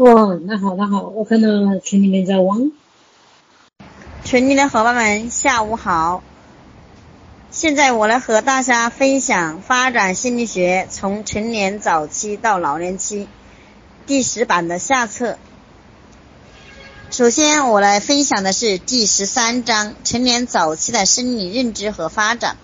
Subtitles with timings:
[0.00, 1.48] 哇，那好，那好，我看到
[1.78, 2.72] 群里面在汪。
[4.24, 6.22] 群里的伙伴们，下午好。
[7.50, 13.28] 现在我来和大家分享发展心理学从成年早期到老年期
[14.06, 15.36] 第十版的下册。
[17.10, 22.56] 首先，我来分享的是第十三章成年早期的生理认知和发展。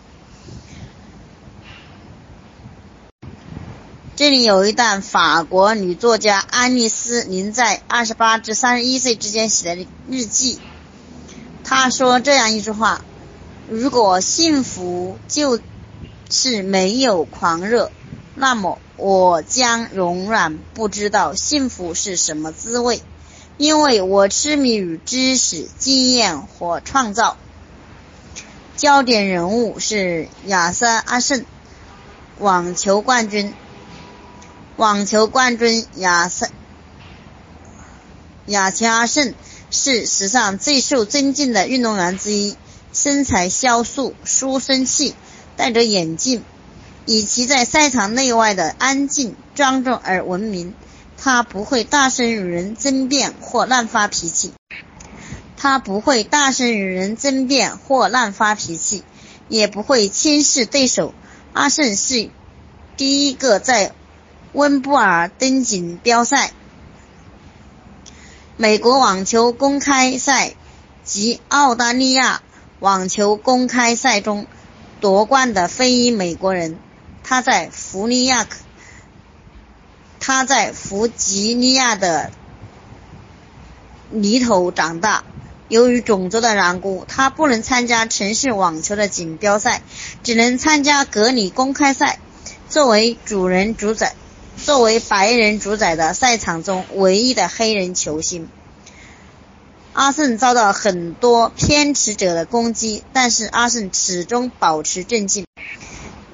[4.17, 10.59] 这里有一段法国女作家安妮丝·林在二十八至三十一岁之间写的日记。
[11.65, 13.05] 她说这样一句话
[13.69, 15.61] ：“如果幸福就
[16.31, 17.93] 是没有狂热，
[18.35, 23.03] 那么我将永远不知道幸福是什么滋味，
[23.59, 27.37] 因为我痴迷于知识、经验和创造。”
[28.79, 31.45] 焦点人物是亚瑟·阿胜，
[32.39, 33.53] 网球冠军。
[34.77, 36.49] 网球冠军亚瑟
[38.45, 39.33] 亚奇阿胜
[39.71, 42.57] 是史上最受尊敬的运动员之一，
[42.93, 45.15] 身材消瘦，书生气，
[45.57, 46.45] 戴着眼镜，
[47.07, 50.75] 以其在赛场内外的安静庄重而闻名。
[51.17, 54.53] 他不会大声与人争辩或乱发脾气。
[55.57, 59.03] 他不会大声与人争辩或乱发脾气，
[59.49, 61.15] 也不会轻视对手。
[61.55, 62.29] 阿胜是
[62.99, 63.95] 第一个在
[64.57, 66.51] 温布尔登锦标赛、
[68.57, 70.55] 美国网球公开赛
[71.05, 72.41] 及澳大利亚
[72.81, 74.47] 网球公开赛中
[74.99, 76.79] 夺冠的非裔美国人。
[77.23, 78.47] 他在弗尼亚，
[80.21, 82.31] 他在弗吉尼亚的
[84.11, 85.23] 里头长大。
[85.69, 89.83] 由于种族的缘故，他不能参加城市网球的锦标赛，
[90.23, 92.19] 只能参加格里公开赛。
[92.71, 94.15] 作为主人主宰。
[94.65, 98.49] 作为白人主宰的赛场中唯一的黑人球星，
[99.93, 105.47] 阿胜遭到很多偏执者的攻击，但是阿胜始终保持镇静，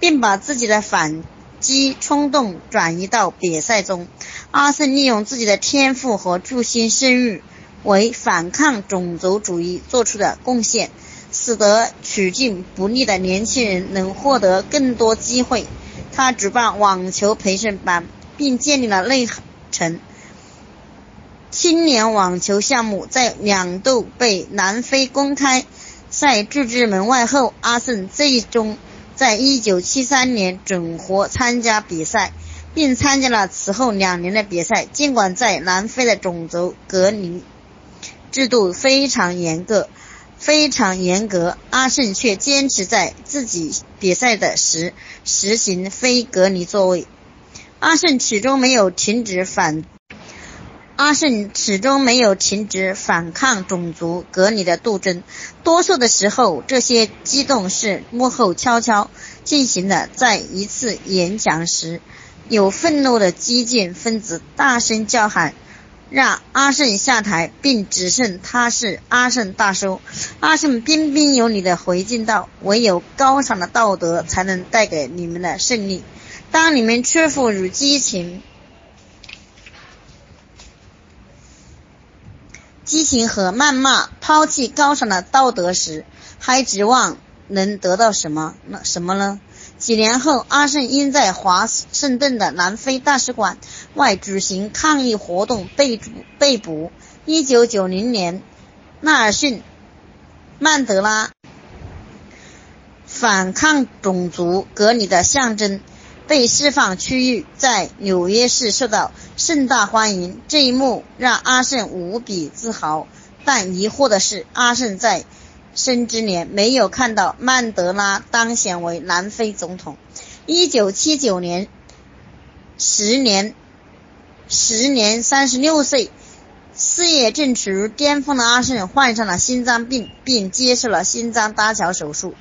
[0.00, 1.22] 并把自己的反
[1.60, 4.06] 击冲动转移到比赛中。
[4.50, 7.42] 阿胜利用自己的天赋和助心声誉，
[7.82, 10.90] 为反抗种族主义做出的贡献，
[11.30, 15.66] 使得处境不利的年轻人能获得更多机会。
[16.14, 18.06] 他举办网球培训班。
[18.36, 19.28] 并建立了内
[19.70, 20.00] 城
[21.50, 23.06] 青年网球项目。
[23.06, 25.64] 在两度被南非公开
[26.10, 28.78] 赛拒之门外后，阿胜最终
[29.14, 32.32] 在1973年准获参加比赛，
[32.74, 34.86] 并参加了此后两年的比赛。
[34.86, 37.42] 尽管在南非的种族隔离
[38.30, 39.88] 制度非常严格，
[40.38, 44.94] 非常严格，阿胜却坚持在自己比赛的时
[45.24, 47.06] 实行非隔离座位。
[47.82, 49.82] 阿胜始终没有停止反，
[50.94, 55.24] 阿胜始终没有停止反抗种族隔离的斗争。
[55.64, 59.10] 多数的时候，这些激动是幕后悄悄
[59.42, 60.08] 进行的。
[60.14, 62.00] 在一次演讲时，
[62.48, 65.52] 有愤怒的激进分子大声叫喊，
[66.08, 70.00] 让阿胜下台，并指称他是阿胜大叔。
[70.38, 76.04] 阿胜彬彬有礼地回敬道：“唯有高尚的道德才能带给你们的胜利。”
[76.52, 78.42] 当你们屈服于激情、
[82.84, 86.04] 激情和谩骂，抛弃高尚的道德时，
[86.38, 87.16] 还指望
[87.48, 88.54] 能得到什么？
[88.68, 89.40] 那什么呢？
[89.78, 93.56] 几年后，阿胜因在华盛顿的南非大使馆
[93.94, 96.10] 外举行抗议活动被捕。
[96.38, 96.92] 被捕。
[97.24, 98.42] 一九九零年，
[99.00, 99.58] 纳尔逊·
[100.58, 101.30] 曼德拉
[103.06, 105.80] 反抗种族隔离的象征。
[106.28, 113.06] 被释放区域在纽约市受到盛大欢迎，这一幕让阿胜无比自豪。
[113.44, 115.24] 但疑惑的是，阿胜在
[115.74, 119.96] 生之年没有看到曼德拉当选为南非总统。
[120.46, 121.66] 一九七九年，
[122.78, 123.54] 时年
[124.48, 126.10] 时年三十六岁，
[126.74, 132.34] 事业正处于巅峰的阿胜患上了心脏病，并接受了心脏搭桥手术，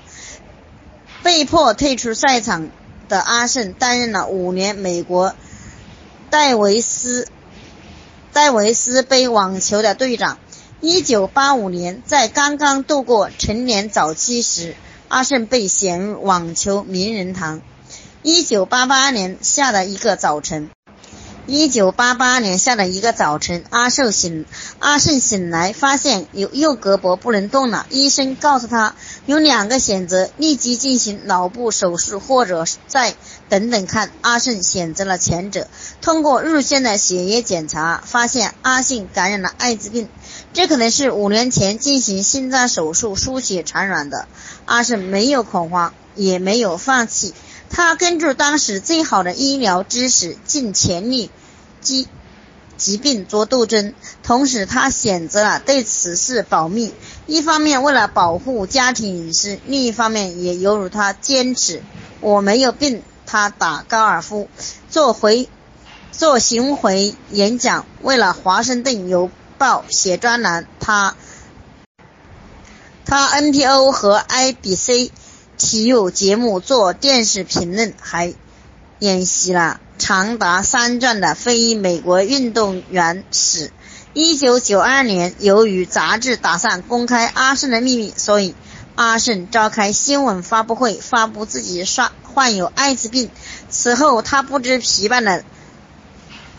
[1.24, 2.70] 被迫退出赛场。
[3.12, 5.36] 的阿胜担任了五年美国
[6.30, 7.28] 戴维斯
[8.32, 10.40] 戴维斯杯网球的队长。
[10.80, 14.76] 一九八五年，在刚刚度过成年早期时，
[15.10, 17.62] 阿胜被选入网球名人堂。
[18.24, 20.70] 一九八八年下的一个早晨，
[21.46, 24.46] 一九八八年下的一个早晨，阿胜醒
[24.80, 27.86] 阿胜醒来，发现右右胳膊不能动了。
[27.90, 28.96] 医生告诉他。
[29.28, 33.14] 有两个选择：立即进行脑部手术，或者再
[33.50, 35.68] 等等看，阿胜选择了前者。
[36.02, 40.10] 通过日线的血液检查，发现阿信感染了艾滋病，
[40.54, 44.28] 这可能是五年前进行心脏手术输血传染的。
[44.66, 47.36] 阿胜没有恐慌，也没有放弃，
[47.70, 51.30] 他根据当时最好的医疗知识，尽全力
[51.80, 52.08] 积
[52.82, 53.94] 疾病做斗争。
[54.24, 56.92] 同时，他选择了对此事保密，
[57.28, 61.84] 一方面为了保护家庭隐私，另一方面也犹如他坚持
[62.20, 63.04] 我没有病。
[63.28, 64.50] 他打高尔夫，
[64.90, 65.48] 做回
[66.12, 70.68] 做巡回演讲，为了华盛顿邮报写专栏。
[70.82, 71.16] 他
[73.06, 75.12] 他 NPO 和 IBC
[75.58, 78.34] 体育节目做电视评论，还
[79.02, 83.72] 演习了长达三卷的非美国运动员史。
[84.14, 88.54] 一九九二年，由于杂志打算公开阿胜的秘密，所以
[88.94, 92.12] 阿胜召开新闻发布会，发布自己刷。
[92.22, 93.32] 患有艾滋病。
[93.72, 95.44] 此后，他不知疲惫地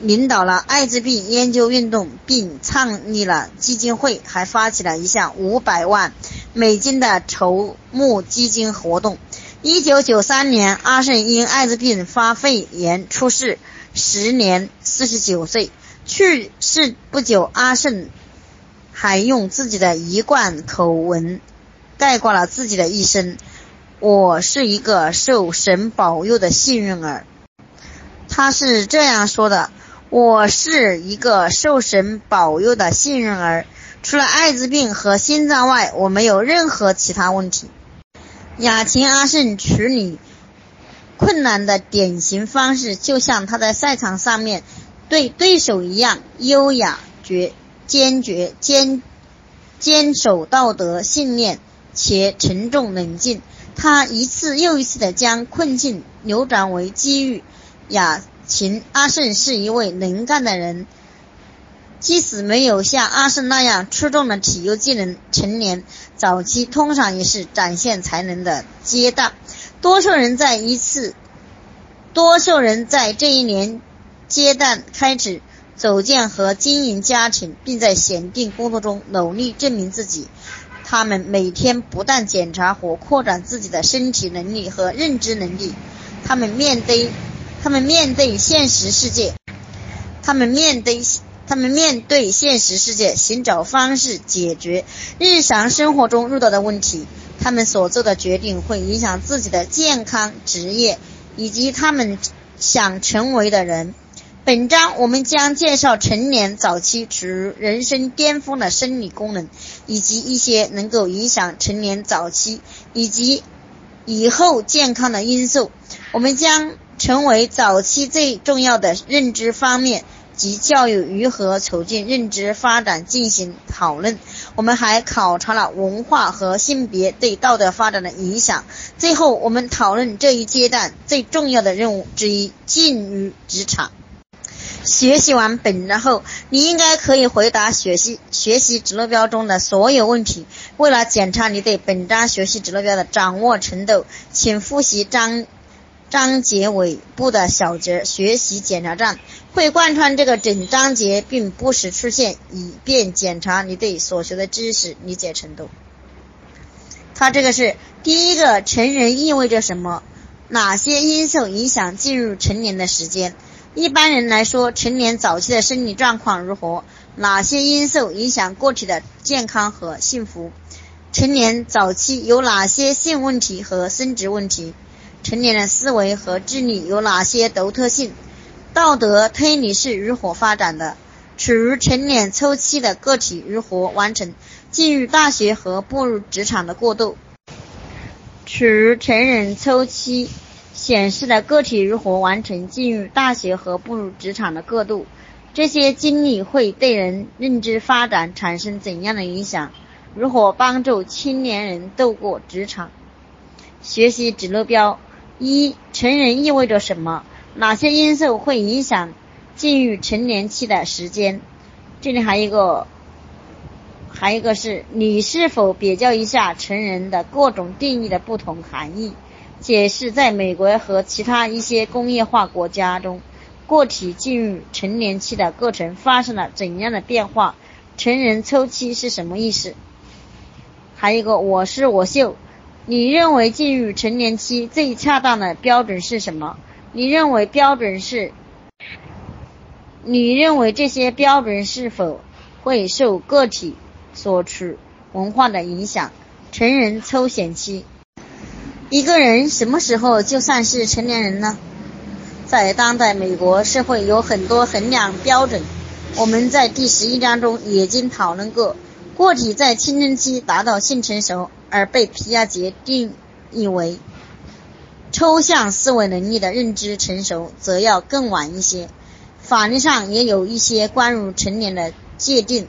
[0.00, 6.12] 领导了艾滋病研究运动，并创立了基金会，还发起了一项五百万
[6.54, 9.16] 美金的筹募基金活动。
[9.64, 13.60] 一九九三年，阿胜因艾滋病发肺炎出世，
[13.94, 15.70] 时年四十九岁。
[16.04, 18.08] 去世不久，阿胜
[18.92, 21.40] 还用自己的一贯口吻
[21.96, 23.36] 概括了自己的一生。
[24.00, 27.24] 我是一个受神保佑的幸运儿，
[28.28, 29.70] 他是这样说的
[30.10, 33.64] ：“我是一个受神保佑的幸运儿，
[34.02, 37.70] 除了艾滋病和心脏外，我没有任何其他问题。”
[38.62, 40.20] 雅琴阿胜处理
[41.16, 44.62] 困难的典型方式，就像他在赛场上面
[45.08, 47.52] 对对手一样，优雅、决、
[47.88, 49.02] 坚决、坚
[49.80, 51.58] 坚守道德信念，
[51.92, 53.42] 且沉重冷静。
[53.74, 57.42] 他一次又一次地将困境扭转为机遇。
[57.88, 60.86] 雅琴阿胜是一位能干的人，
[62.02, 65.84] 即使没有像阿胜那样出众的体育技能，成年
[66.16, 69.32] 早期通常也是展现才能的阶段。
[69.80, 71.14] 多数人在一次，
[72.12, 73.80] 多数人在这一年
[74.26, 75.40] 阶段开始
[75.76, 80.26] 组建和经营家庭，并在选定工作中努力证明自己。
[80.84, 85.72] 他们每天不断检查和扩展自己的身体能力和认知能力。
[86.24, 87.10] 他们面对，
[87.62, 89.34] 他们面对现实世界，
[90.22, 91.00] 他们面对，
[91.52, 94.86] 他们面对现实世界，寻找方式解决
[95.18, 97.04] 日常生活中遇到的问题。
[97.38, 100.98] 他们所做的决定会影响自己的健康、职业
[101.36, 102.16] 以及他们
[102.58, 103.94] 想成为的人。
[104.46, 109.46] 本章我们将介绍成年早期处于人生巅峰的生理功能，
[109.86, 112.62] 以及一些能够影响成年早期
[112.94, 113.42] 以及
[114.06, 115.70] 以后健康的因素。
[116.12, 120.02] 我们将成为早期最重要的认知方面
[120.42, 124.18] 及教育如何促进认知发展进行讨论。
[124.56, 128.64] 我们还考察了文化和性别对道德发展的影响。
[128.98, 133.92] 最后，我们讨论这一阶段最重要的任务之一——进入职场。
[134.82, 140.44] 学习完本章后，你应该可以回答学习学习指路标中的所有问题。
[140.76, 145.46] 为了检查你对本章学习指路标的掌握程度，请复习章
[146.10, 149.18] 章节尾部的小节学习检查站，
[149.54, 155.68] 会贯穿这个整章节并不时出现，以便检查你对所学的知识理解程度。
[157.14, 160.02] 它这个是第一个，成人意味着什么？
[160.48, 163.34] 哪些因素影响进入成年的时间？
[163.74, 166.82] 一般人来说，成年早期的生理状况如何？
[167.16, 170.50] 哪些因素影响个体的健康和幸福？
[171.12, 174.72] 成年早期有哪些性问题和生殖问题？
[175.22, 178.12] 成年人思维和智力有哪些独特性？
[178.74, 180.96] 道德推理是如何发展的？
[181.36, 184.34] 处于成年初期的个体如何完成
[184.70, 187.16] 进入大学和步入职场的过渡？
[188.46, 190.28] 处于成人初期。
[190.74, 195.04] 显示的个体如何完成进入大学和步入职场的过渡，
[195.52, 199.70] 这些经历会对人认知发展产生怎样的影响？
[200.14, 202.90] 如何帮助青年人度过职场？
[203.82, 204.98] 学习指路标：
[205.38, 207.22] 一、成人意味着什么？
[207.54, 209.12] 哪些因素会影响
[209.56, 211.40] 进入成年期的时间？
[212.00, 212.86] 这里还有一个，
[214.08, 219.12] 还有一个是你是否比较一下成人的各种定义的不同含义？
[219.60, 223.20] 解释在美国和其他一些工业化国家中，
[223.66, 227.54] 个体进入成年期的过程发生了怎样的变化？
[227.98, 229.74] 成人初期是什么意思？
[230.96, 232.34] 还有一个我是我秀，
[232.86, 236.56] 你认为进入成年期最恰当的标准是什么？
[236.94, 238.32] 你认为标准是？
[240.04, 242.20] 你认为这些标准是否
[242.62, 243.76] 会受个体
[244.12, 244.76] 所处
[245.12, 246.10] 文化的影响？
[246.50, 247.86] 成人抽选期，
[248.90, 251.56] 一个人什么时候就算是成年人呢？
[252.44, 255.62] 在当代美国社会有很多衡量标准，
[256.18, 258.76] 我们在第十一章中已经讨论过。
[259.16, 263.14] 个体在青春期达到性成熟，而被皮亚杰定
[263.50, 263.96] 义为
[265.12, 268.88] 抽象思维能力的认知成熟，则要更晚一些。
[269.40, 272.66] 法律上也有一些关于成年的界定。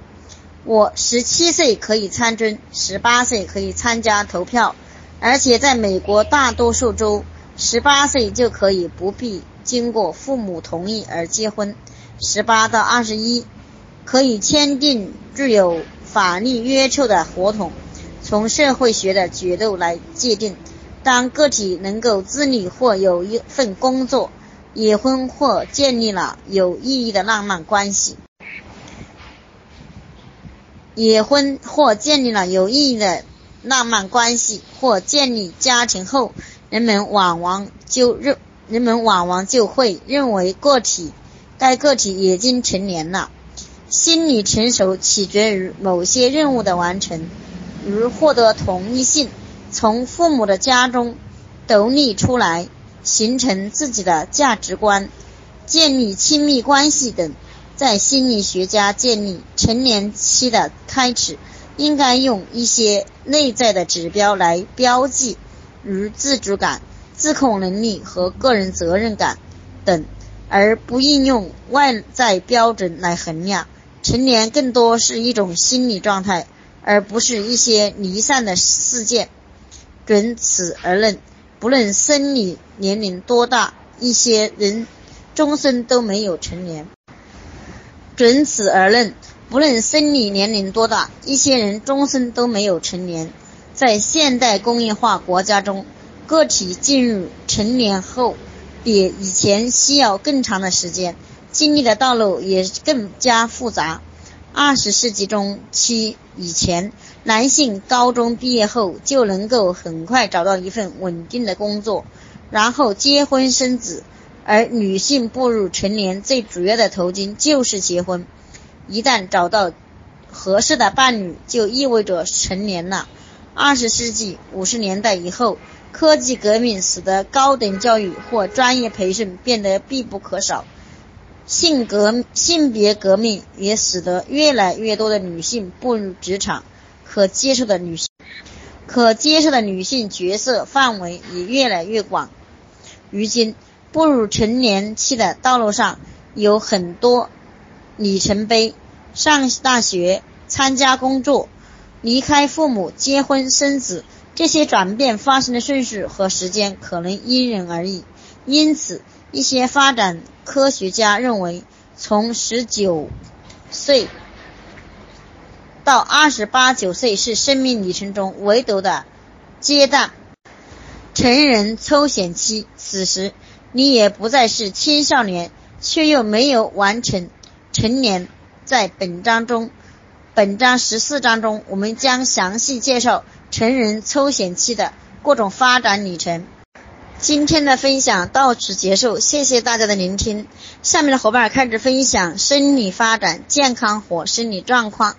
[0.66, 4.76] 我十七岁可以参军，十八岁可以参加投票，
[5.20, 7.24] 而且在美国大多数州，
[7.58, 11.76] 十八岁就可以不必经过父母同意而结婚。
[12.22, 13.46] 十八到二十一
[14.06, 15.82] 可以签订具有。
[16.04, 17.72] 法律约束的合同，
[18.22, 20.56] 从社会学的角度来界定，
[21.04, 24.32] 当个体能够自立或有一份工作，
[24.74, 28.16] 已婚或建立了有意义的浪漫关系，
[30.96, 33.26] 已婚或建立了有意义的
[33.62, 36.32] 浪漫关系或建立家庭后，
[36.70, 38.38] 人们往往就认
[38.70, 41.12] 人们往往就会认为个体
[41.58, 43.30] 该个体已经成年了。
[43.90, 47.30] 心理成熟取决于某些任务的完成，
[47.86, 49.30] 如获得同一性、
[49.74, 51.16] 从父母的家中
[51.68, 52.68] 独立出来、
[53.04, 55.10] 形成自己的价值观、
[55.66, 57.34] 建立亲密关系等。
[57.76, 61.38] 在心理学家建立成年期的开始，
[61.76, 65.38] 应该用一些内在的指标来标记，
[65.82, 66.82] 如自主感、
[67.16, 69.40] 自控能力和个人责任感
[69.84, 70.06] 等，
[70.50, 73.68] 而不应用外在标准来衡量。
[74.04, 76.46] 成年更多是一种心理状态，
[76.84, 79.30] 而不是一些离散的事件。
[80.06, 81.18] 准此而论，
[81.60, 84.86] 不论生理年龄多大，一些人
[85.34, 86.88] 终身都没有成年。
[88.18, 89.14] 准此而论，
[89.50, 93.32] 不论生理年龄多大，一些人终身都没有成年。
[93.74, 95.86] 在现代工业化国家中，
[96.28, 98.36] 个体进入成年后，
[98.84, 101.16] 比以前需要更长的时间。
[101.54, 104.02] 经历的道路也更加复杂。
[104.56, 106.94] 二十世纪中期以前，
[107.24, 112.06] 男性高中毕业后就能够很快找到一份稳定的工作，
[112.52, 114.04] 然后结婚生子；
[114.46, 118.28] 而女性步入成年最主要的途径就是结婚。
[118.88, 119.72] 一旦找到
[120.32, 123.08] 合适的伴侣，就意味着成年了。
[123.56, 125.58] 二十世纪五十年代以后，
[125.92, 130.64] 科技革命使得高等教育或专业培训变得必不可少。
[131.46, 136.64] 性革性别革命也使得越来越多的女性步入职场，
[137.04, 138.08] 可接受的女性
[138.88, 142.30] 可接受的女性角色范围也越来越广。
[143.12, 143.56] 如今，
[143.92, 146.00] 步入成年期的道路上
[146.34, 147.30] 有很多
[147.98, 148.74] 里程碑：
[149.14, 151.50] 上大学、参加工作、
[152.02, 154.06] 离开父母、结婚生子。
[154.36, 158.04] 这些转变发生的顺序和时间可能因人而异，
[158.46, 159.02] 因此。
[159.34, 161.64] 一些发展科学家认为，
[161.98, 163.10] 从十九
[163.72, 164.08] 岁
[165.84, 169.06] 到二十八九岁是生命旅程中唯独的
[169.60, 170.12] 阶段——
[171.16, 172.68] 成人抽显期。
[172.78, 173.34] 此时，
[173.72, 175.50] 你也不再是青少年，
[175.82, 177.30] 却又没有完成
[177.72, 178.28] 成年。
[178.66, 179.72] 在本章中，
[180.36, 186.46] 本章十四章中，我们将详细介绍成人抽显期的各种发展历程。
[187.24, 190.46] 今天的分享到此结束，谢谢大家的聆听。
[190.82, 195.16] 下面的伙伴开始分享生理发展、健康和生理状况。